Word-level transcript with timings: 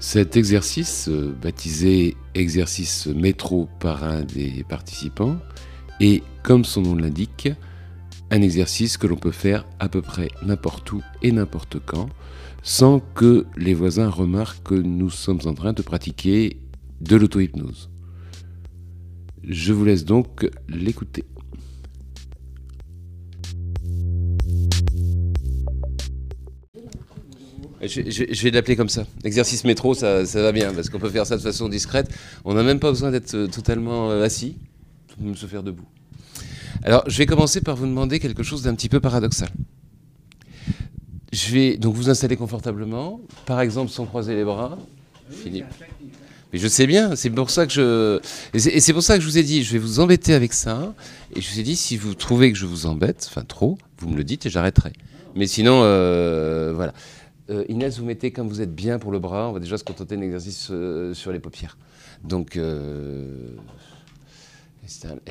Cet 0.00 0.36
exercice, 0.36 1.08
euh, 1.08 1.34
baptisé 1.42 2.16
exercice 2.34 3.08
métro 3.08 3.68
par 3.80 4.04
un 4.04 4.22
des 4.22 4.64
participants, 4.68 5.38
est, 5.98 6.22
comme 6.44 6.64
son 6.64 6.82
nom 6.82 6.94
l'indique, 6.94 7.48
un 8.30 8.40
exercice 8.40 8.96
que 8.96 9.08
l'on 9.08 9.16
peut 9.16 9.32
faire 9.32 9.64
à 9.80 9.88
peu 9.88 10.00
près 10.00 10.28
n'importe 10.42 10.92
où 10.92 11.02
et 11.22 11.32
n'importe 11.32 11.78
quand, 11.84 12.08
sans 12.62 13.00
que 13.00 13.46
les 13.56 13.74
voisins 13.74 14.08
remarquent 14.08 14.62
que 14.62 14.74
nous 14.74 15.10
sommes 15.10 15.40
en 15.46 15.54
train 15.54 15.72
de 15.72 15.82
pratiquer 15.82 16.60
de 17.00 17.16
l'auto-hypnose. 17.16 17.90
Je 19.42 19.72
vous 19.72 19.84
laisse 19.84 20.04
donc 20.04 20.48
l'écouter. 20.68 21.24
Je, 27.82 28.42
vais 28.42 28.50
l'appeler 28.50 28.76
comme 28.76 28.88
ça. 28.88 29.06
Exercice 29.24 29.64
métro, 29.64 29.94
ça, 29.94 30.24
va 30.24 30.52
bien, 30.52 30.72
parce 30.72 30.88
qu'on 30.90 30.98
peut 30.98 31.10
faire 31.10 31.26
ça 31.26 31.36
de 31.36 31.42
façon 31.42 31.68
discrète. 31.68 32.10
On 32.44 32.54
n'a 32.54 32.62
même 32.62 32.80
pas 32.80 32.90
besoin 32.90 33.10
d'être 33.10 33.34
euh, 33.34 33.46
totalement 33.46 34.10
euh, 34.10 34.24
assis, 34.24 34.56
peut 35.08 35.34
se 35.34 35.46
faire 35.46 35.62
debout. 35.62 35.86
Alors, 36.82 37.04
je 37.06 37.18
vais 37.18 37.26
commencer 37.26 37.60
par 37.60 37.76
vous 37.76 37.86
demander 37.86 38.18
quelque 38.20 38.42
chose 38.42 38.62
d'un 38.62 38.74
petit 38.74 38.88
peu 38.88 39.00
paradoxal. 39.00 39.48
Je 41.32 41.52
vais 41.52 41.76
donc 41.76 41.94
vous 41.94 42.10
installer 42.10 42.36
confortablement, 42.36 43.20
par 43.46 43.60
exemple 43.60 43.90
sans 43.90 44.06
croiser 44.06 44.34
les 44.34 44.44
bras. 44.44 44.78
Philippe. 45.30 45.66
Mais 46.52 46.58
je 46.58 46.66
sais 46.66 46.86
bien, 46.86 47.14
c'est 47.14 47.28
pour 47.28 47.50
ça 47.50 47.66
que 47.66 47.72
je. 47.72 48.20
Et 48.54 48.80
c'est 48.80 48.94
pour 48.94 49.02
ça 49.02 49.16
que 49.16 49.20
je 49.22 49.28
vous 49.28 49.36
ai 49.36 49.42
dit, 49.42 49.62
je 49.62 49.72
vais 49.72 49.78
vous 49.78 50.00
embêter 50.00 50.32
avec 50.32 50.54
ça. 50.54 50.94
Et 51.36 51.42
je 51.42 51.52
vous 51.52 51.60
ai 51.60 51.62
dit, 51.62 51.76
si 51.76 51.96
vous 51.98 52.14
trouvez 52.14 52.50
que 52.50 52.58
je 52.58 52.64
vous 52.64 52.86
embête, 52.86 53.26
enfin 53.28 53.44
trop, 53.46 53.76
vous 53.98 54.08
me 54.08 54.16
le 54.16 54.24
dites 54.24 54.46
et 54.46 54.50
j'arrêterai. 54.50 54.92
Mais 55.34 55.46
sinon, 55.46 55.82
euh, 55.82 56.72
voilà. 56.74 56.94
Euh, 57.50 57.64
Inès, 57.68 57.98
vous 57.98 58.04
mettez 58.04 58.30
comme 58.30 58.48
vous 58.48 58.60
êtes 58.60 58.74
bien 58.74 58.98
pour 58.98 59.10
le 59.10 59.18
bras, 59.18 59.48
on 59.48 59.52
va 59.52 59.60
déjà 59.60 59.78
se 59.78 59.84
contenter 59.84 60.16
d'un 60.16 60.22
exercice 60.22 60.68
euh, 60.70 61.14
sur 61.14 61.32
les 61.32 61.40
paupières. 61.40 61.78
Donc, 62.24 62.58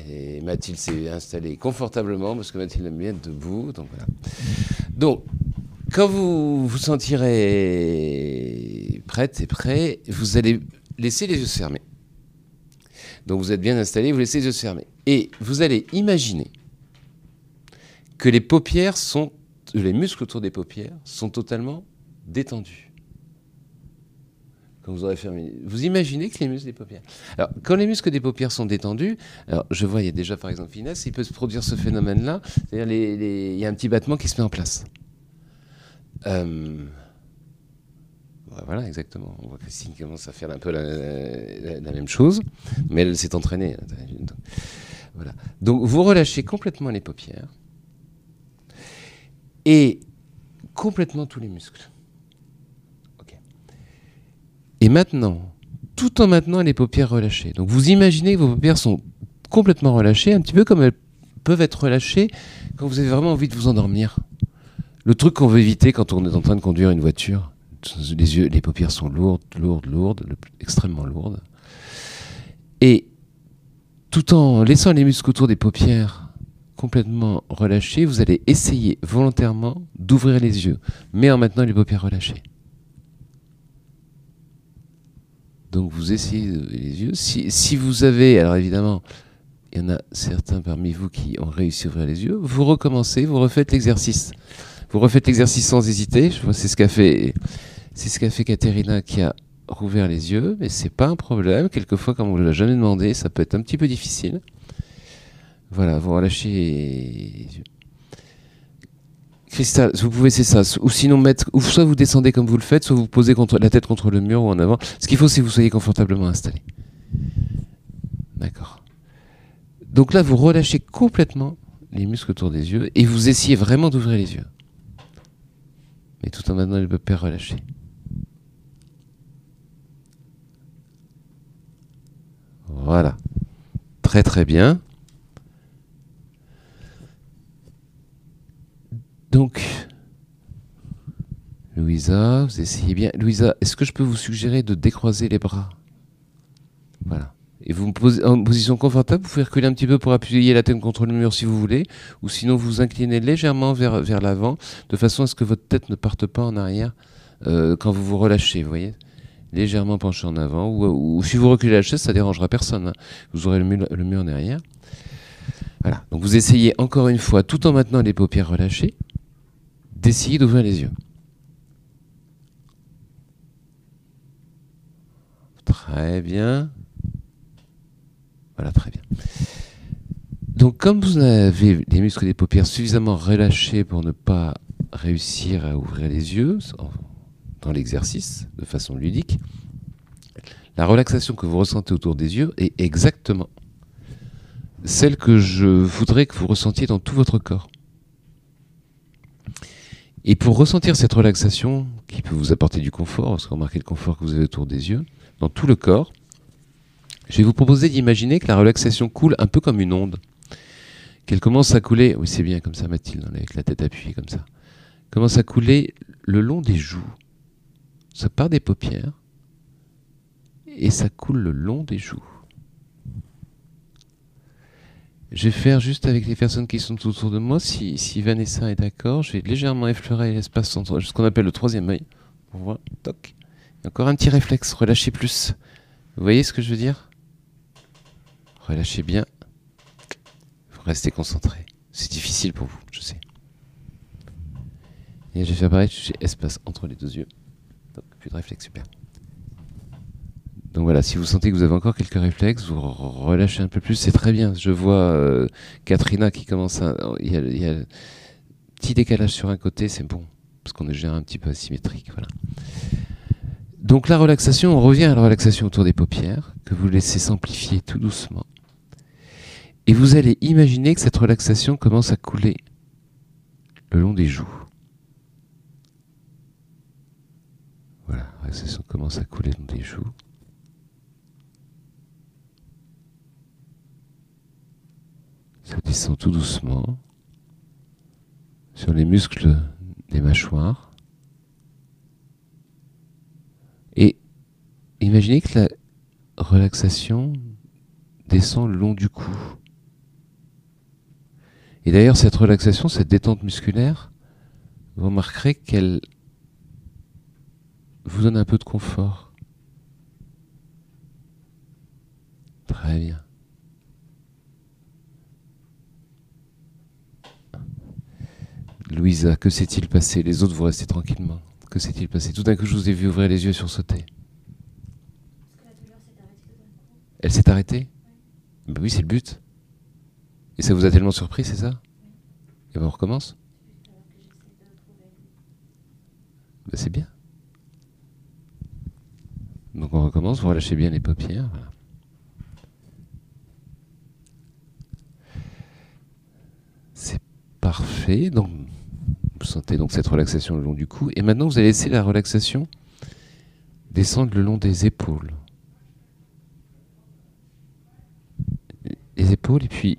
et 0.06 0.40
Mathilde 0.40 0.78
s'est 0.78 1.08
installée 1.08 1.56
confortablement 1.56 2.36
parce 2.36 2.52
que 2.52 2.58
Mathilde 2.58 2.86
aime 2.86 2.98
bien 2.98 3.10
être 3.10 3.28
debout. 3.28 3.72
Donc. 3.72 3.88
Donc, 4.96 5.24
quand 5.92 6.06
vous 6.06 6.66
vous 6.68 6.78
sentirez 6.78 7.32
prête 9.06 9.40
et 9.40 9.46
prêt, 9.46 10.00
vous 10.06 10.36
allez 10.36 10.60
laisser 10.98 11.26
les 11.26 11.38
yeux 11.38 11.46
fermés. 11.46 11.82
Donc 13.26 13.40
vous 13.40 13.52
êtes 13.52 13.60
bien 13.60 13.76
installé, 13.76 14.12
vous 14.12 14.18
laissez 14.18 14.38
les 14.38 14.46
yeux 14.46 14.52
fermés. 14.52 14.86
Et 15.06 15.30
vous 15.40 15.62
allez 15.62 15.86
imaginer 15.92 16.50
que 18.18 18.28
les 18.28 18.40
paupières 18.40 18.96
sont, 18.96 19.32
les 19.74 19.92
muscles 19.92 20.22
autour 20.22 20.40
des 20.40 20.50
paupières 20.50 20.96
sont 21.04 21.30
totalement 21.30 21.84
détendus. 22.28 22.92
Quand 24.82 24.92
vous 24.92 25.04
aurez 25.04 25.16
fermé, 25.16 25.52
vous 25.66 25.84
imaginez 25.84 26.30
que 26.30 26.38
les 26.38 26.48
muscles 26.48 26.66
des 26.66 26.72
paupières. 26.72 27.02
Alors, 27.36 27.50
quand 27.62 27.74
les 27.74 27.86
muscles 27.86 28.10
des 28.10 28.20
paupières 28.20 28.52
sont 28.52 28.64
détendus, 28.64 29.18
alors 29.46 29.66
je 29.70 29.84
vois, 29.84 30.00
il 30.00 30.06
y 30.06 30.08
a 30.08 30.12
déjà 30.12 30.36
par 30.36 30.48
exemple 30.48 30.70
finesse, 30.70 31.04
il 31.04 31.12
peut 31.12 31.24
se 31.24 31.32
produire 31.32 31.62
ce 31.62 31.74
phénomène-là, 31.74 32.40
c'est-à-dire 32.70 32.90
il 32.90 33.58
y 33.58 33.66
a 33.66 33.68
un 33.68 33.74
petit 33.74 33.88
battement 33.88 34.16
qui 34.16 34.28
se 34.28 34.40
met 34.40 34.44
en 34.44 34.48
place. 34.48 34.84
Euh, 36.26 36.86
voilà, 38.64 38.86
exactement. 38.86 39.36
On 39.42 39.48
voit 39.48 39.58
que 39.58 39.64
Christine 39.64 39.94
commence 39.98 40.26
à 40.28 40.32
faire 40.32 40.50
un 40.50 40.58
peu 40.58 40.70
la, 40.70 41.92
même 41.92 42.08
chose, 42.08 42.40
mais 42.88 43.02
elle 43.02 43.16
s'est 43.16 43.34
entraînée. 43.34 43.76
Voilà. 45.14 45.32
Donc 45.60 45.84
vous 45.84 46.02
relâchez 46.02 46.44
complètement 46.44 46.90
les 46.90 47.00
paupières 47.00 47.48
et 49.64 50.00
complètement 50.74 51.26
tous 51.26 51.40
les 51.40 51.48
muscles. 51.48 51.90
Et 54.80 54.88
maintenant, 54.88 55.52
tout 55.96 56.20
en 56.20 56.26
maintenant 56.28 56.62
les 56.62 56.74
paupières 56.74 57.10
relâchées. 57.10 57.52
Donc 57.52 57.68
vous 57.68 57.90
imaginez 57.90 58.34
que 58.34 58.40
vos 58.40 58.54
paupières 58.54 58.78
sont 58.78 59.00
complètement 59.50 59.94
relâchées, 59.94 60.32
un 60.32 60.40
petit 60.40 60.52
peu 60.52 60.64
comme 60.64 60.82
elles 60.82 60.92
peuvent 61.44 61.60
être 61.60 61.84
relâchées 61.84 62.28
quand 62.76 62.86
vous 62.86 62.98
avez 62.98 63.08
vraiment 63.08 63.32
envie 63.32 63.48
de 63.48 63.54
vous 63.54 63.68
endormir. 63.68 64.18
Le 65.04 65.14
truc 65.14 65.34
qu'on 65.34 65.46
veut 65.46 65.60
éviter 65.60 65.92
quand 65.92 66.12
on 66.12 66.24
est 66.24 66.34
en 66.34 66.42
train 66.42 66.56
de 66.56 66.60
conduire 66.60 66.90
une 66.90 67.00
voiture 67.00 67.50
les 68.16 68.36
yeux, 68.36 68.48
les 68.48 68.60
paupières 68.60 68.90
sont 68.90 69.08
lourdes, 69.08 69.42
lourdes, 69.58 69.86
lourdes, 69.86 70.26
extrêmement 70.60 71.04
lourdes. 71.04 71.40
Et 72.80 73.08
tout 74.10 74.34
en 74.34 74.62
laissant 74.62 74.92
les 74.92 75.04
muscles 75.04 75.30
autour 75.30 75.46
des 75.46 75.56
paupières 75.56 76.30
complètement 76.76 77.44
relâchés, 77.48 78.04
vous 78.04 78.20
allez 78.20 78.42
essayer 78.46 78.98
volontairement 79.02 79.82
d'ouvrir 79.98 80.40
les 80.40 80.66
yeux, 80.66 80.78
mais 81.12 81.30
en 81.30 81.38
maintenant 81.38 81.64
les 81.64 81.74
paupières 81.74 82.02
relâchées. 82.02 82.42
Donc 85.72 85.92
vous 85.92 86.12
essayez 86.12 86.50
les 86.50 87.02
yeux. 87.02 87.10
Si, 87.14 87.76
vous 87.76 88.04
avez, 88.04 88.38
alors 88.38 88.56
évidemment, 88.56 89.02
il 89.72 89.80
y 89.80 89.82
en 89.82 89.90
a 89.90 90.00
certains 90.12 90.60
parmi 90.60 90.92
vous 90.92 91.10
qui 91.10 91.36
ont 91.40 91.50
réussi 91.50 91.86
à 91.86 91.90
ouvrir 91.90 92.06
les 92.06 92.24
yeux, 92.24 92.38
vous 92.40 92.64
recommencez, 92.64 93.26
vous 93.26 93.38
refaites 93.38 93.72
l'exercice. 93.72 94.32
Vous 94.90 95.00
refaites 95.00 95.26
l'exercice 95.26 95.66
sans 95.66 95.86
hésiter. 95.86 96.30
C'est 96.52 96.68
ce 96.68 96.76
qu'a 96.76 96.88
fait, 96.88 97.34
c'est 97.92 98.08
ce 98.08 98.18
qu'a 98.18 98.30
fait 98.30 98.44
Katerina 98.44 99.02
qui 99.02 99.20
a 99.20 99.34
rouvert 99.68 100.08
les 100.08 100.32
yeux, 100.32 100.56
mais 100.58 100.70
c'est 100.70 100.88
pas 100.88 101.08
un 101.08 101.16
problème. 101.16 101.68
Quelquefois, 101.68 102.14
comme 102.14 102.28
on 102.28 102.38
ne 102.38 102.44
l'a 102.44 102.52
jamais 102.52 102.72
demandé, 102.72 103.12
ça 103.12 103.28
peut 103.28 103.42
être 103.42 103.54
un 103.54 103.60
petit 103.60 103.76
peu 103.76 103.86
difficile. 103.86 104.40
Voilà, 105.70 105.98
vous 105.98 106.14
relâchez 106.14 106.48
les 106.48 107.58
yeux. 107.58 107.64
Cristal, 109.48 109.90
vous 109.94 110.10
pouvez 110.10 110.30
c'est 110.30 110.44
ça, 110.44 110.62
ou 110.80 110.90
sinon 110.90 111.16
mettre, 111.16 111.50
ou 111.52 111.60
soit 111.60 111.84
vous 111.84 111.94
descendez 111.94 112.32
comme 112.32 112.46
vous 112.46 112.56
le 112.56 112.62
faites, 112.62 112.84
soit 112.84 112.96
vous 112.96 113.06
posez 113.06 113.34
la 113.60 113.70
tête 113.70 113.86
contre 113.86 114.10
le 114.10 114.20
mur 114.20 114.42
ou 114.42 114.48
en 114.48 114.58
avant. 114.58 114.78
Ce 114.98 115.06
qu'il 115.06 115.18
faut, 115.18 115.28
c'est 115.28 115.40
que 115.40 115.46
vous 115.46 115.52
soyez 115.52 115.70
confortablement 115.70 116.28
installé. 116.28 116.62
D'accord. 118.36 118.82
Donc 119.90 120.12
là, 120.12 120.22
vous 120.22 120.36
relâchez 120.36 120.78
complètement 120.78 121.56
les 121.92 122.06
muscles 122.06 122.30
autour 122.30 122.50
des 122.50 122.72
yeux 122.72 122.90
et 122.94 123.04
vous 123.06 123.28
essayez 123.28 123.56
vraiment 123.56 123.90
d'ouvrir 123.90 124.16
les 124.16 124.34
yeux 124.34 124.44
mais 126.22 126.30
tout 126.30 126.48
en 126.50 126.54
maintenant 126.54 126.78
le 126.78 126.98
père 126.98 127.20
relâché. 127.20 127.56
Voilà. 132.66 133.16
Très 134.02 134.22
très 134.22 134.44
bien. 134.44 134.80
Donc, 139.30 139.62
Louisa, 141.76 142.44
vous 142.44 142.60
essayez 142.60 142.94
bien. 142.94 143.10
Louisa, 143.18 143.54
est-ce 143.60 143.76
que 143.76 143.84
je 143.84 143.92
peux 143.92 144.02
vous 144.02 144.16
suggérer 144.16 144.62
de 144.62 144.74
décroiser 144.74 145.28
les 145.28 145.38
bras? 145.38 145.70
Voilà. 147.04 147.34
Et 147.64 147.72
vous 147.72 147.92
posez 147.92 148.24
en 148.24 148.42
position 148.42 148.76
confortable, 148.76 149.24
vous 149.24 149.30
pouvez 149.30 149.42
reculer 149.42 149.66
un 149.66 149.74
petit 149.74 149.86
peu 149.86 149.98
pour 149.98 150.12
appuyer 150.12 150.54
la 150.54 150.62
tête 150.62 150.80
contre 150.80 151.04
le 151.04 151.12
mur 151.12 151.34
si 151.34 151.44
vous 151.44 151.58
voulez, 151.58 151.84
ou 152.22 152.28
sinon 152.28 152.56
vous 152.56 152.80
inclinez 152.80 153.20
légèrement 153.20 153.74
vers, 153.74 154.20
l'avant, 154.20 154.56
de 154.88 154.96
façon 154.96 155.24
à 155.24 155.26
ce 155.26 155.34
que 155.34 155.44
votre 155.44 155.66
tête 155.66 155.90
ne 155.90 155.94
parte 155.94 156.26
pas 156.26 156.42
en 156.42 156.56
arrière 156.56 156.94
euh, 157.46 157.76
quand 157.76 157.90
vous 157.90 158.04
vous 158.04 158.16
relâchez, 158.16 158.62
vous 158.62 158.70
voyez? 158.70 158.94
Légèrement 159.52 159.98
penché 159.98 160.26
en 160.26 160.36
avant, 160.36 160.70
ou, 160.70 161.22
si 161.22 161.36
vous 161.36 161.50
reculez 161.50 161.72
la 161.72 161.82
chaise, 161.82 162.00
ça 162.00 162.12
dérangera 162.12 162.48
personne. 162.48 162.88
Hein. 162.88 162.92
Vous 163.32 163.46
aurez 163.48 163.58
le 163.58 163.64
mur, 163.64 163.86
le 163.90 164.04
mur 164.04 164.24
derrière. 164.24 164.60
Voilà. 165.82 166.04
Donc 166.10 166.22
vous 166.22 166.36
essayez 166.36 166.74
encore 166.78 167.08
une 167.08 167.18
fois, 167.18 167.42
tout 167.42 167.66
en 167.66 167.72
maintenant 167.72 168.02
les 168.02 168.12
paupières 168.12 168.48
relâchées, 168.48 168.94
d'essayer 170.00 170.38
d'ouvrir 170.38 170.62
les 170.62 170.82
yeux. 170.82 170.90
Très 175.64 176.22
bien. 176.22 176.70
Voilà, 178.56 178.72
très 178.72 178.90
bien. 178.90 179.02
Donc, 180.48 180.76
comme 180.78 181.00
vous 181.00 181.18
avez 181.18 181.84
les 181.88 182.00
muscles 182.00 182.24
des 182.24 182.34
paupières 182.34 182.66
suffisamment 182.66 183.16
relâchés 183.16 183.84
pour 183.84 184.02
ne 184.02 184.10
pas 184.10 184.54
réussir 184.92 185.64
à 185.64 185.76
ouvrir 185.76 186.08
les 186.08 186.34
yeux 186.34 186.58
dans 187.60 187.70
l'exercice 187.70 188.48
de 188.56 188.64
façon 188.64 188.96
ludique, 188.96 189.38
la 190.76 190.86
relaxation 190.86 191.34
que 191.34 191.46
vous 191.46 191.58
ressentez 191.58 191.92
autour 191.92 192.14
des 192.14 192.36
yeux 192.36 192.52
est 192.56 192.80
exactement 192.80 193.48
celle 194.84 195.16
que 195.16 195.38
je 195.38 195.66
voudrais 195.66 196.26
que 196.26 196.36
vous 196.36 196.46
ressentiez 196.46 196.86
dans 196.86 196.98
tout 196.98 197.14
votre 197.14 197.38
corps. 197.38 197.68
Et 200.30 200.36
pour 200.36 200.58
ressentir 200.58 200.94
cette 200.94 201.14
relaxation 201.14 201.86
qui 202.06 202.20
peut 202.20 202.34
vous 202.34 202.52
apporter 202.52 202.80
du 202.80 202.90
confort, 202.90 203.30
parce 203.30 203.46
que 203.46 203.54
remarquez 203.54 203.78
le 203.78 203.84
confort 203.84 204.18
que 204.18 204.24
vous 204.24 204.34
avez 204.34 204.44
autour 204.44 204.66
des 204.66 204.90
yeux, 204.90 205.06
dans 205.40 205.48
tout 205.48 205.66
le 205.66 205.74
corps, 205.74 206.12
je 207.30 207.38
vais 207.38 207.44
vous 207.44 207.54
proposer 207.54 207.88
d'imaginer 207.88 208.38
que 208.38 208.46
la 208.46 208.58
relaxation 208.58 209.08
coule 209.08 209.34
un 209.38 209.46
peu 209.46 209.62
comme 209.62 209.80
une 209.80 209.94
onde. 209.94 210.18
Qu'elle 211.24 211.40
commence 211.40 211.74
à 211.74 211.80
couler, 211.80 212.14
oui 212.14 212.28
c'est 212.28 212.42
bien 212.42 212.60
comme 212.60 212.74
ça 212.74 212.88
Mathilde, 212.88 213.24
avec 213.26 213.54
la 213.54 213.62
tête 213.62 213.80
appuyée 213.80 214.12
comme 214.12 214.28
ça, 214.28 214.44
commence 215.10 215.38
à 215.38 215.42
couler 215.42 215.94
le 216.24 216.42
long 216.42 216.60
des 216.60 216.76
joues. 216.76 217.10
Ça 218.12 218.28
part 218.28 218.50
des 218.50 218.60
paupières 218.60 219.12
et 220.66 220.90
ça 220.90 221.08
coule 221.08 221.38
le 221.38 221.52
long 221.52 221.84
des 221.84 221.96
joues. 221.96 222.22
Je 225.30 225.44
vais 225.44 225.50
faire 225.50 225.78
juste 225.78 226.06
avec 226.06 226.26
les 226.26 226.36
personnes 226.36 226.66
qui 226.66 226.80
sont 226.80 227.06
autour 227.06 227.30
de 227.30 227.38
moi, 227.38 227.60
si, 227.60 227.98
si 227.98 228.22
Vanessa 228.22 228.70
est 228.70 228.76
d'accord, 228.76 229.22
je 229.22 229.32
vais 229.32 229.42
légèrement 229.42 229.86
effleurer 229.86 230.32
l'espace 230.32 230.70
central, 230.70 231.02
ce 231.02 231.12
qu'on 231.12 231.24
appelle 231.24 231.44
le 231.44 231.52
troisième 231.52 231.88
œil. 231.90 232.02
On 232.54 232.58
voit, 232.58 232.80
toc. 233.02 233.34
Encore 233.86 234.08
un 234.08 234.14
petit 234.14 234.30
réflexe, 234.30 234.72
relâchez 234.72 235.10
plus. 235.10 235.54
Vous 236.16 236.22
voyez 236.22 236.42
ce 236.42 236.52
que 236.52 236.62
je 236.62 236.70
veux 236.70 236.76
dire? 236.76 237.10
Relâchez 238.60 239.02
bien. 239.02 239.26
Vous 240.70 240.80
restez 240.82 241.10
concentré. 241.10 241.66
C'est 241.92 242.10
difficile 242.10 242.54
pour 242.54 242.66
vous, 242.66 242.78
je 242.90 243.00
sais. 243.00 243.20
Et 245.34 245.44
je 245.44 245.50
vais 245.50 245.56
faire 245.56 245.70
pareil, 245.70 245.88
j'ai 245.90 246.14
espace 246.20 246.58
entre 246.64 246.86
les 246.86 246.96
deux 246.96 247.16
yeux. 247.16 247.28
Donc, 247.94 248.04
plus 248.18 248.30
de 248.30 248.36
réflexe, 248.36 248.64
super. 248.64 248.84
Donc 250.74 250.84
voilà, 250.84 251.02
si 251.02 251.16
vous 251.16 251.24
sentez 251.24 251.50
que 251.50 251.56
vous 251.56 251.62
avez 251.62 251.74
encore 251.74 251.96
quelques 251.96 252.20
réflexes, 252.20 252.64
vous 252.64 252.80
relâchez 252.80 253.62
un 253.62 253.68
peu 253.68 253.80
plus, 253.80 253.94
c'est 253.94 254.12
très 254.12 254.32
bien. 254.32 254.54
Je 254.54 254.70
vois 254.70 254.94
euh, 254.94 255.46
Katrina 255.84 256.30
qui 256.30 256.44
commence 256.44 256.82
à... 256.82 256.94
Il 257.20 257.32
y, 257.32 257.66
a, 257.66 257.70
un 257.72 257.84
petit 258.76 258.94
décalage 258.94 259.30
sur 259.30 259.48
un 259.48 259.56
côté, 259.56 259.88
c'est 259.88 260.06
bon, 260.06 260.24
parce 260.62 260.72
qu'on 260.72 260.84
est 260.84 260.92
déjà 260.92 261.12
un 261.12 261.22
petit 261.22 261.38
peu 261.38 261.50
asymétrique. 261.50 262.10
Voilà. 262.12 262.28
Donc 263.78 264.08
la 264.08 264.18
relaxation, 264.18 264.76
on 264.76 264.80
revient 264.80 265.04
à 265.04 265.14
la 265.14 265.22
relaxation 265.22 265.66
autour 265.66 265.84
des 265.84 265.94
paupières, 265.94 266.54
que 266.64 266.74
vous 266.74 266.88
laissez 266.88 267.18
s'amplifier 267.18 267.80
tout 267.80 267.98
doucement. 267.98 268.44
Et 269.86 269.94
vous 269.94 270.16
allez 270.16 270.36
imaginer 270.42 270.94
que 270.94 271.00
cette 271.00 271.16
relaxation 271.16 271.78
commence 271.78 272.12
à 272.12 272.16
couler 272.16 272.58
le 273.90 274.00
long 274.00 274.12
des 274.12 274.26
joues. 274.26 274.46
Voilà, 278.06 278.24
la 278.24 278.42
relaxation 278.42 278.84
commence 278.86 279.18
à 279.18 279.24
couler 279.24 279.50
le 279.52 279.60
long 279.60 279.78
des 279.78 279.82
joues. 279.82 280.12
Ça 285.68 285.76
descend 285.84 286.16
tout 286.16 286.30
doucement 286.30 286.98
sur 288.72 288.94
les 288.94 289.04
muscles 289.04 289.54
des 290.08 290.22
mâchoires. 290.22 290.92
Et 293.94 294.16
imaginez 295.02 295.42
que 295.42 295.58
la 295.58 295.68
relaxation 296.38 297.34
descend 298.28 298.70
le 298.70 298.78
long 298.78 298.94
du 298.94 299.10
cou. 299.10 299.30
Et 301.84 301.92
d'ailleurs, 301.92 302.16
cette 302.16 302.36
relaxation, 302.36 302.88
cette 302.88 303.08
détente 303.08 303.42
musculaire, 303.42 304.10
vous 304.96 305.04
remarquerez 305.04 305.54
qu'elle 305.54 306.00
vous 308.06 308.22
donne 308.22 308.38
un 308.38 308.46
peu 308.46 308.56
de 308.56 308.64
confort. 308.64 309.34
Très 312.66 312.98
bien. 313.00 313.27
Louisa, 318.98 319.36
que 319.36 319.48
s'est-il 319.48 319.88
passé? 319.88 320.24
Les 320.24 320.42
autres, 320.42 320.54
vous 320.54 320.64
restez 320.64 320.84
tranquillement. 320.84 321.40
Que 321.70 321.78
s'est-il 321.78 322.08
passé? 322.08 322.32
Tout 322.32 322.42
d'un 322.42 322.56
coup, 322.56 322.66
je 322.66 322.74
vous 322.74 322.88
ai 322.88 322.92
vu 322.92 323.06
ouvrir 323.06 323.28
les 323.28 323.44
yeux 323.44 323.52
sur 323.52 323.70
sauter. 323.70 324.04
Elle 327.20 327.30
s'est 327.30 327.48
arrêtée? 327.48 327.88
Ben 328.66 328.82
Oui, 328.82 328.90
c'est 328.90 329.02
le 329.02 329.06
but. 329.06 329.40
Et 330.58 330.62
ça 330.62 330.74
vous 330.74 330.84
a 330.84 330.90
tellement 330.90 331.12
surpris, 331.12 331.44
c'est 331.44 331.56
ça? 331.56 331.80
Et 332.74 332.78
ben 332.78 332.86
on 332.86 332.90
recommence? 332.90 333.36
Ben 336.66 336.76
C'est 336.76 336.90
bien. 336.90 337.06
Donc 339.74 339.94
on 339.94 340.04
recommence, 340.04 340.40
vous 340.40 340.48
relâchez 340.48 340.74
bien 340.74 340.90
les 340.90 340.98
paupières. 340.98 341.48
C'est 346.94 347.20
parfait. 347.60 348.30
Donc 348.30 348.50
donc 349.76 349.92
cette 349.92 350.06
relaxation 350.06 350.56
le 350.56 350.62
long 350.62 350.74
du 350.74 350.86
cou. 350.86 351.10
Et 351.16 351.22
maintenant, 351.22 351.46
vous 351.46 351.58
allez 351.58 351.68
laisser 351.68 351.88
la 351.88 352.02
relaxation 352.02 352.66
descendre 353.90 354.34
le 354.34 354.42
long 354.42 354.56
des 354.56 354.86
épaules. 354.86 355.32
Les 359.16 359.32
épaules 359.32 359.64
et 359.64 359.68
puis 359.68 359.98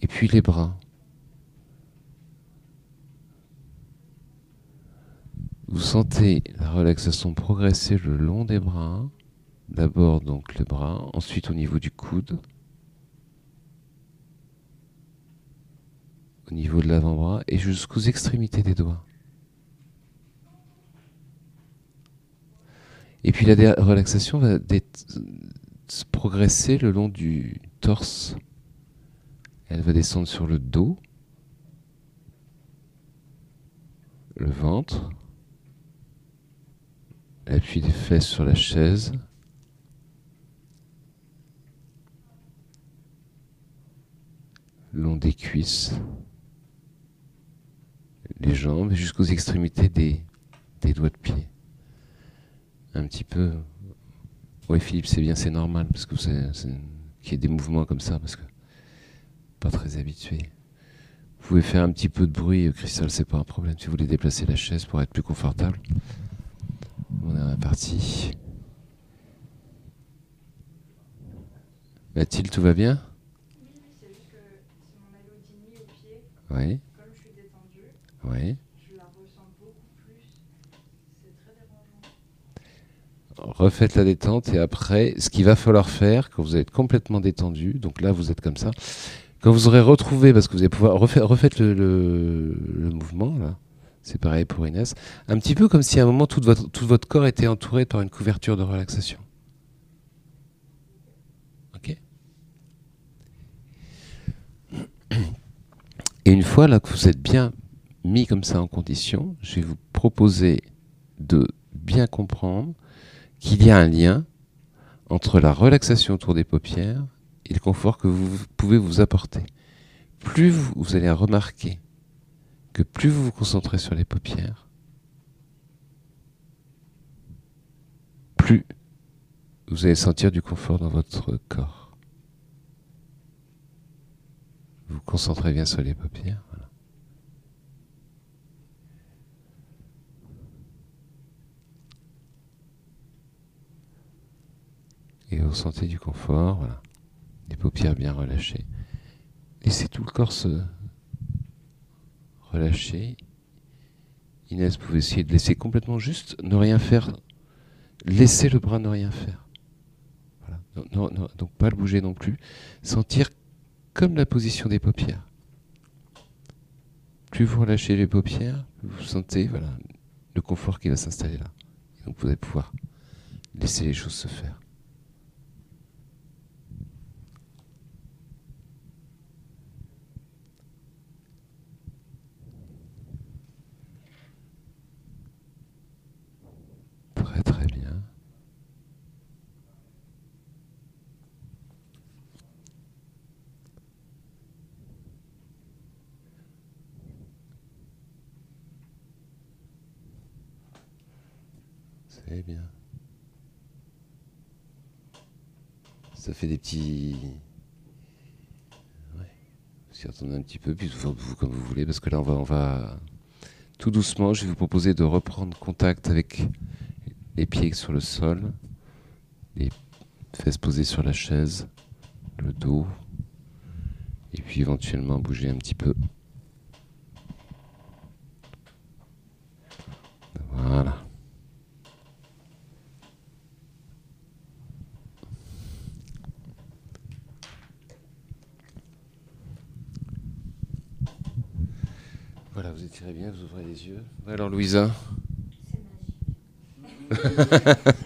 et 0.00 0.06
puis 0.06 0.28
les 0.28 0.42
bras. 0.42 0.78
Vous 5.66 5.80
sentez 5.80 6.44
la 6.58 6.70
relaxation 6.70 7.34
progresser 7.34 7.96
le 7.98 8.16
long 8.16 8.44
des 8.44 8.60
bras. 8.60 9.08
D'abord 9.68 10.20
donc 10.20 10.56
les 10.56 10.64
bras, 10.64 11.10
ensuite 11.14 11.50
au 11.50 11.54
niveau 11.54 11.78
du 11.78 11.90
coude. 11.90 12.38
Au 16.50 16.54
niveau 16.54 16.80
de 16.80 16.88
l'avant-bras 16.88 17.42
et 17.48 17.58
jusqu'aux 17.58 18.00
extrémités 18.00 18.62
des 18.62 18.74
doigts. 18.74 19.04
Et 23.24 23.32
puis 23.32 23.46
la 23.46 23.74
relaxation 23.74 24.38
va 24.38 24.58
progresser 26.12 26.76
le 26.76 26.90
long 26.90 27.08
du 27.08 27.60
torse. 27.80 28.36
Elle 29.68 29.80
va 29.80 29.92
descendre 29.94 30.28
sur 30.28 30.46
le 30.46 30.58
dos, 30.58 30.98
le 34.36 34.50
ventre, 34.50 35.10
l'appui 37.46 37.80
des 37.80 37.90
fesses 37.90 38.26
sur 38.26 38.44
la 38.44 38.54
chaise, 38.54 39.12
le 44.92 45.02
long 45.02 45.16
des 45.16 45.32
cuisses 45.32 45.94
les 48.40 48.54
jambes 48.54 48.92
jusqu'aux 48.92 49.24
extrémités 49.24 49.88
des, 49.88 50.20
des 50.80 50.92
doigts 50.92 51.10
de 51.10 51.16
pied. 51.16 51.48
Un 52.94 53.06
petit 53.06 53.24
peu. 53.24 53.52
Oui, 54.68 54.80
Philippe, 54.80 55.06
c'est 55.06 55.20
bien, 55.20 55.34
c'est 55.34 55.50
normal, 55.50 55.86
parce 55.90 56.06
que 56.06 56.16
c'est 56.16 56.50
qu'il 57.20 57.32
y 57.32 57.34
ait 57.34 57.38
des 57.38 57.48
mouvements 57.48 57.84
comme 57.84 58.00
ça, 58.00 58.18
parce 58.18 58.36
que 58.36 58.42
pas 59.60 59.70
très 59.70 59.96
habitué. 59.96 60.38
Vous 61.40 61.48
pouvez 61.48 61.62
faire 61.62 61.82
un 61.82 61.92
petit 61.92 62.08
peu 62.08 62.26
de 62.26 62.32
bruit, 62.32 62.72
Christelle, 62.72 63.10
c'est 63.10 63.24
pas 63.26 63.38
un 63.38 63.44
problème. 63.44 63.78
Si 63.78 63.86
vous 63.86 63.92
voulez 63.92 64.06
déplacer 64.06 64.46
la 64.46 64.56
chaise 64.56 64.86
pour 64.86 65.02
être 65.02 65.10
plus 65.10 65.22
confortable. 65.22 65.78
On 67.22 67.36
est 67.36 67.52
reparti. 67.52 68.32
Mathilde, 72.14 72.50
tout 72.50 72.62
va 72.62 72.72
bien? 72.72 73.02
Oui, 73.58 73.82
c'est 74.00 74.08
juste 74.08 74.30
que 74.30 74.38
c'est 74.38 74.98
mon 75.00 75.12
allodie 75.18 75.76
au 75.76 75.84
pied. 75.84 76.20
Oui. 76.50 76.80
Oui. 78.30 78.56
Je 78.90 78.96
la 78.96 79.04
ressens 79.04 79.46
beaucoup 79.60 79.72
plus. 80.06 80.40
C'est 81.22 81.36
très 81.44 81.52
dérangeant. 83.36 83.54
Refaites 83.58 83.94
la 83.96 84.04
détente 84.04 84.48
et 84.48 84.58
après, 84.58 85.14
ce 85.18 85.30
qu'il 85.30 85.44
va 85.44 85.56
falloir 85.56 85.88
faire 85.88 86.30
quand 86.30 86.42
vous 86.42 86.56
êtes 86.56 86.70
complètement 86.70 87.20
détendu, 87.20 87.74
donc 87.74 88.00
là 88.00 88.12
vous 88.12 88.30
êtes 88.30 88.40
comme 88.40 88.56
ça, 88.56 88.70
quand 89.42 89.52
vous 89.52 89.68
aurez 89.68 89.80
retrouvé, 89.80 90.32
parce 90.32 90.48
que 90.48 90.54
vous 90.54 90.60
allez 90.60 90.70
pouvoir 90.70 90.98
refaire, 90.98 91.28
refaites 91.28 91.58
le, 91.58 92.56
mouvement 92.92 93.36
là. 93.38 93.58
C'est 94.02 94.18
pareil 94.18 94.44
pour 94.44 94.66
Inès. 94.66 94.94
Un 95.28 95.38
petit 95.38 95.54
peu 95.54 95.66
comme 95.66 95.82
si 95.82 95.98
à 95.98 96.02
un 96.02 96.06
moment 96.06 96.26
tout 96.26 96.40
votre, 96.42 96.68
tout 96.70 96.86
votre 96.86 97.08
corps 97.08 97.26
était 97.26 97.46
entouré 97.46 97.86
par 97.86 98.02
une 98.02 98.10
couverture 98.10 98.56
de 98.56 98.62
relaxation. 98.62 99.18
Ok 101.74 101.96
Et 106.26 106.30
une 106.30 106.42
fois 106.42 106.68
là 106.68 106.80
que 106.80 106.88
vous 106.88 107.08
êtes 107.08 107.20
bien 107.20 107.52
mis 108.04 108.26
comme 108.26 108.44
ça 108.44 108.60
en 108.60 108.66
condition, 108.66 109.36
je 109.40 109.56
vais 109.56 109.62
vous 109.62 109.78
proposer 109.92 110.62
de 111.18 111.48
bien 111.72 112.06
comprendre 112.06 112.74
qu'il 113.40 113.64
y 113.64 113.70
a 113.70 113.78
un 113.78 113.88
lien 113.88 114.24
entre 115.10 115.40
la 115.40 115.52
relaxation 115.52 116.14
autour 116.14 116.34
des 116.34 116.44
paupières 116.44 117.04
et 117.46 117.54
le 117.54 117.60
confort 117.60 117.98
que 117.98 118.08
vous 118.08 118.38
pouvez 118.56 118.78
vous 118.78 119.00
apporter. 119.00 119.44
Plus 120.18 120.50
vous, 120.50 120.96
allez 120.96 121.10
remarquer 121.10 121.80
que 122.72 122.82
plus 122.82 123.10
vous 123.10 123.24
vous 123.24 123.32
concentrez 123.32 123.78
sur 123.78 123.94
les 123.94 124.04
paupières, 124.04 124.68
plus 128.36 128.64
vous 129.68 129.84
allez 129.84 129.94
sentir 129.94 130.30
du 130.30 130.42
confort 130.42 130.78
dans 130.78 130.88
votre 130.88 131.38
corps. 131.48 131.96
Vous 134.88 134.96
vous 134.96 135.02
concentrez 135.02 135.52
bien 135.52 135.64
sur 135.64 135.82
les 135.82 135.94
paupières. 135.94 136.42
Et 145.30 145.38
vous 145.38 145.54
sentez 145.54 145.86
du 145.86 145.98
confort, 145.98 146.56
voilà. 146.58 146.82
Les 147.50 147.56
paupières 147.56 147.94
bien 147.94 148.12
relâchées. 148.12 148.64
Laissez 149.62 149.88
tout 149.88 150.04
le 150.04 150.10
corps 150.10 150.32
se 150.32 150.62
relâcher. 152.42 153.16
Inès, 154.50 154.78
vous 154.78 154.86
pouvez 154.86 154.98
essayer 154.98 155.24
de 155.24 155.32
laisser 155.32 155.54
complètement 155.54 155.98
juste, 155.98 156.40
ne 156.42 156.54
rien 156.54 156.78
faire. 156.78 157.10
Laissez 158.06 158.48
le 158.48 158.58
bras 158.58 158.78
ne 158.78 158.88
rien 158.88 159.10
faire. 159.10 159.46
Voilà. 160.40 161.10
donc 161.38 161.50
pas 161.52 161.70
le 161.70 161.76
bouger 161.76 162.00
non 162.00 162.14
plus. 162.14 162.36
Sentir 162.82 163.30
comme 163.94 164.16
la 164.16 164.26
position 164.26 164.68
des 164.68 164.78
paupières. 164.78 165.26
Plus 167.30 167.44
vous 167.44 167.60
relâchez 167.62 167.96
les 167.96 168.06
paupières, 168.06 168.64
vous 168.82 169.02
sentez 169.02 169.48
voilà, 169.48 169.76
le 170.34 170.42
confort 170.42 170.78
qui 170.78 170.88
va 170.88 170.96
s'installer 170.96 171.38
là. 171.38 171.50
Donc 172.06 172.16
vous 172.18 172.26
allez 172.28 172.36
pouvoir 172.36 172.72
laisser 173.54 173.84
les 173.84 173.92
choses 173.92 174.14
se 174.14 174.28
faire. 174.28 174.60
Très 187.14 187.42
très 187.42 187.66
bien. 187.66 188.02
C'est 202.26 202.42
bien. 202.42 202.62
Ça 206.14 206.32
fait 206.32 206.46
des 206.46 206.56
petits. 206.56 207.16
Ouais. 209.18 209.30
Vous 209.90 210.00
y 210.00 210.08
attendez 210.08 210.34
un 210.34 210.42
petit 210.42 210.58
peu, 210.58 210.74
puis 210.74 210.88
vous, 210.88 211.12
vous 211.12 211.36
comme 211.36 211.50
vous 211.50 211.64
voulez, 211.64 211.84
parce 211.84 212.00
que 212.00 212.08
là, 212.08 212.20
va, 212.22 212.32
on 212.32 212.42
va 212.42 212.98
tout 213.78 213.90
doucement. 213.90 214.32
Je 214.32 214.42
vais 214.42 214.48
vous 214.48 214.56
proposer 214.56 214.94
de 214.94 215.04
reprendre 215.04 215.58
contact 215.58 216.08
avec 216.08 216.48
les 217.36 217.46
pieds 217.46 217.74
sur 217.74 217.92
le 217.92 218.00
sol, 218.00 218.52
les 219.56 219.70
fesses 220.32 220.58
posées 220.58 220.84
sur 220.84 221.02
la 221.02 221.12
chaise, 221.12 221.68
le 222.38 222.52
dos, 222.52 222.86
et 224.32 224.40
puis 224.40 224.62
éventuellement 224.62 225.18
bouger 225.18 225.50
un 225.50 225.56
petit 225.56 225.74
peu. 225.74 225.94
Voilà. 230.50 230.96
Voilà, 242.54 242.72
vous 242.84 242.88
étirez 242.88 243.12
bien, 243.14 243.30
vous 243.30 243.44
ouvrez 243.44 243.64
les 243.64 243.86
yeux. 243.86 244.02
Alors 244.26 244.50
Louisa 244.50 244.90
C'est 247.10 247.24
magique. 247.34 248.04